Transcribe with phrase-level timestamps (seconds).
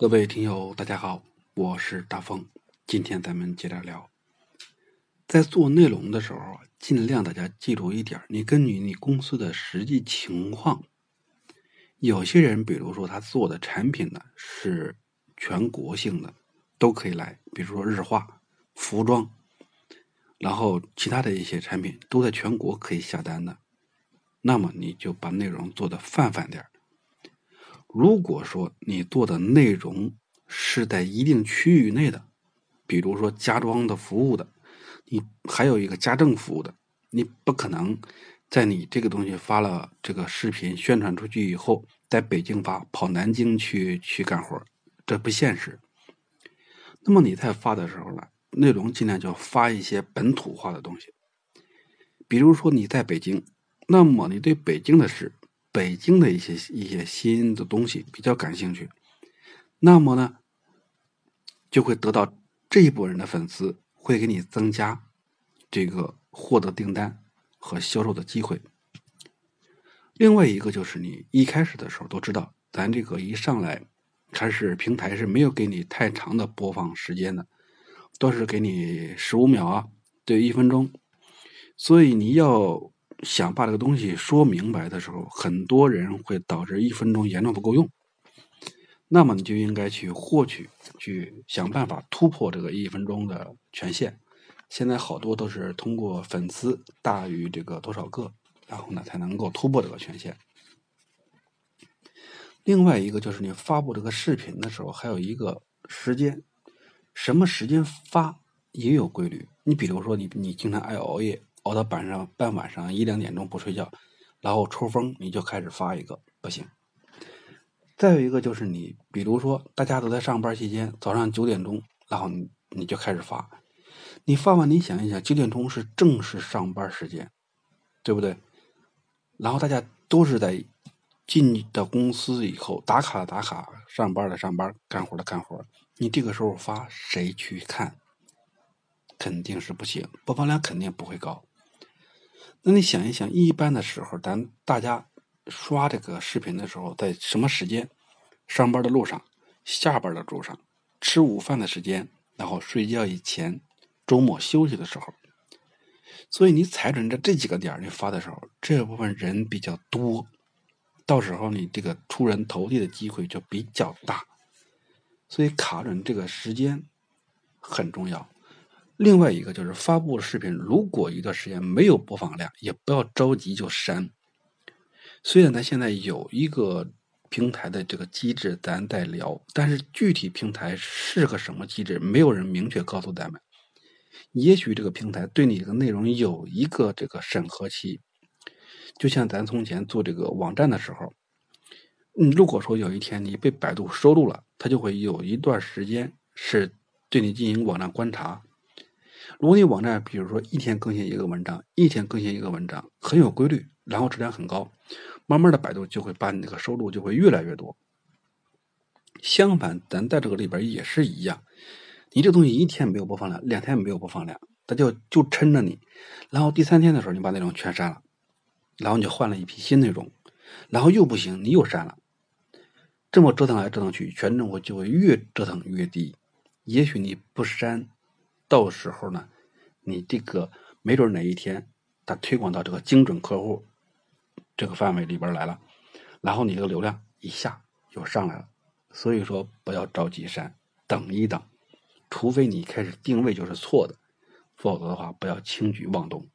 [0.00, 1.24] 各位听友，大家好，
[1.54, 2.48] 我是大风。
[2.86, 4.08] 今天咱们接着聊，
[5.26, 10.84] 在做内容的时候，尽量大家记住一点：你根据你公司的实际情况，
[11.98, 14.96] 有些人，比如说他做的产品呢是
[15.36, 16.32] 全国性的，
[16.78, 18.40] 都可以来，比如说日化、
[18.76, 19.28] 服装，
[20.38, 23.58] 然后其他的一些产品都在全国可以下单的，
[24.42, 26.70] 那么你就把内容做的泛泛点儿。
[27.88, 30.12] 如果说你做的内容
[30.46, 32.26] 是在一定区域内的，
[32.86, 34.46] 比如说家装的服务的，
[35.06, 36.74] 你还有一个家政服务的，
[37.10, 37.98] 你不可能
[38.50, 44.62] 在你这个东西发了这个视频宣传出去以后，在北京发，跑南京去去干活，
[45.06, 45.78] 这不现实。
[47.02, 51.14] 那么你在发的时候呢，内容尽量就发一些本土化的东西，
[52.28, 53.44] 比如说你在北京，
[53.88, 55.32] 那么你对北京的事。
[55.70, 58.88] 北京的一些一些新的东西比较感兴趣，
[59.78, 60.38] 那么呢，
[61.70, 62.34] 就会得到
[62.70, 65.04] 这一波人的粉丝，会给你增加
[65.70, 67.22] 这个获得订单
[67.58, 68.60] 和销售的机会。
[70.14, 73.82] 另外一个就是你一开始的时候都知道，咱这个一上来
[74.32, 77.46] 开始平台是没有给你太长的播放时间的，
[78.18, 79.86] 都是给你十五秒啊，
[80.24, 80.90] 对，一分钟，
[81.76, 82.90] 所以你要。
[83.22, 87.88] 想把这个东西说明白的时候，很多人会导致一分钟严重不够用。
[89.08, 94.20] 那么你就应该去获取，去想办法突破这个一分钟的权限。
[94.68, 98.32] 现在好多都是通过粉丝大于这个多少个，
[98.66, 100.36] 然后呢才能够突破这个权限。
[102.64, 106.42] 另外一个就是你发布这个视频的时候，还有一个时间，
[107.14, 108.38] 什么时间发
[108.72, 109.48] 也有规律。
[109.64, 111.42] 你比如说你你经常爱熬夜。
[111.62, 113.90] 熬到晚上半晚上一两点钟不睡觉，
[114.40, 116.66] 然后抽风你就开始发一个不行。
[117.96, 123.50] 再有一个就是你，比如说大家都在上班期间，早上九点钟，然后你你就开始发，
[124.24, 127.30] 你发完你想一想，九点钟是正式上班时间，
[128.04, 128.36] 对不对？
[129.36, 130.64] 然后大家都是在
[131.26, 135.64] 进到公司以后打卡打卡，上班的上班，干活的干活，
[135.96, 137.96] 你这个时候发谁去看？
[139.18, 141.44] 肯定是不行，播放量肯定不会高。
[142.62, 145.08] 那你想一想，一般的时候，咱大家
[145.46, 147.90] 刷这个视频的时候，在什么时间？
[148.46, 149.22] 上班的路上，
[149.64, 150.58] 下班的路上，
[151.00, 153.60] 吃午饭的时间，然后睡觉以前，
[154.06, 155.12] 周末休息的时候。
[156.30, 160.26] 所以你踩准这这几个点你发的时候，这部分人比较多，
[161.06, 164.24] 到时候你这个出人头地的机会就比较大。
[165.28, 166.82] 所以卡准这个时间
[167.60, 168.28] 很重要。
[168.98, 174.10] 另外一个就是发布的视频，如果一段时间没有播放量，也不要着急就删。
[175.22, 176.90] 虽然咱现在有一个
[177.28, 183.40] 平台的这个机制，咱在聊，但是具体平台是个什么机制，没有人明确告诉咱们。
[184.32, 188.00] 也许这个平台对你这个内容有一个这个审核期，
[188.98, 191.14] 就像咱从前做这个网站的时候，
[192.20, 196.74] 嗯，如果说有一天你被百度收录了，它就会有一段时间是
[197.08, 198.42] 对你进行网站观察。
[199.38, 204.72] 如果你网站，比如说一天更新一个文章，一天更新一个文章，很有规律，然后质量很高，
[205.26, 207.76] 慢慢的百度就会把你那个收入就会越来越多。
[209.22, 211.42] 相反，咱在这个里边也是一样，
[212.12, 215.78] 你这东西一天没有播放量，两天没有播放量，它就就撑着你，
[216.30, 218.02] 然后第三天的时候你把内容全删了，
[218.76, 220.10] 然后你就换了一批新内容，
[220.68, 221.98] 然后又不行，你又删了，
[223.12, 226.16] 这么折腾来折腾去，权重会就会越折腾越低。
[226.64, 227.88] 也许你不删。
[228.48, 229.28] 到时候呢，
[229.82, 230.50] 你这个
[230.82, 231.70] 没准哪一天，
[232.06, 233.66] 它推广到这个精准客户
[234.56, 235.60] 这个范围里边来了，
[236.20, 238.48] 然后你这个流量一下就上来了。
[238.90, 240.56] 所以说不要着急删，
[240.86, 241.40] 等一等，
[242.08, 243.94] 除非你开始定位就是错的，
[244.56, 246.26] 否则的话不要轻举妄动。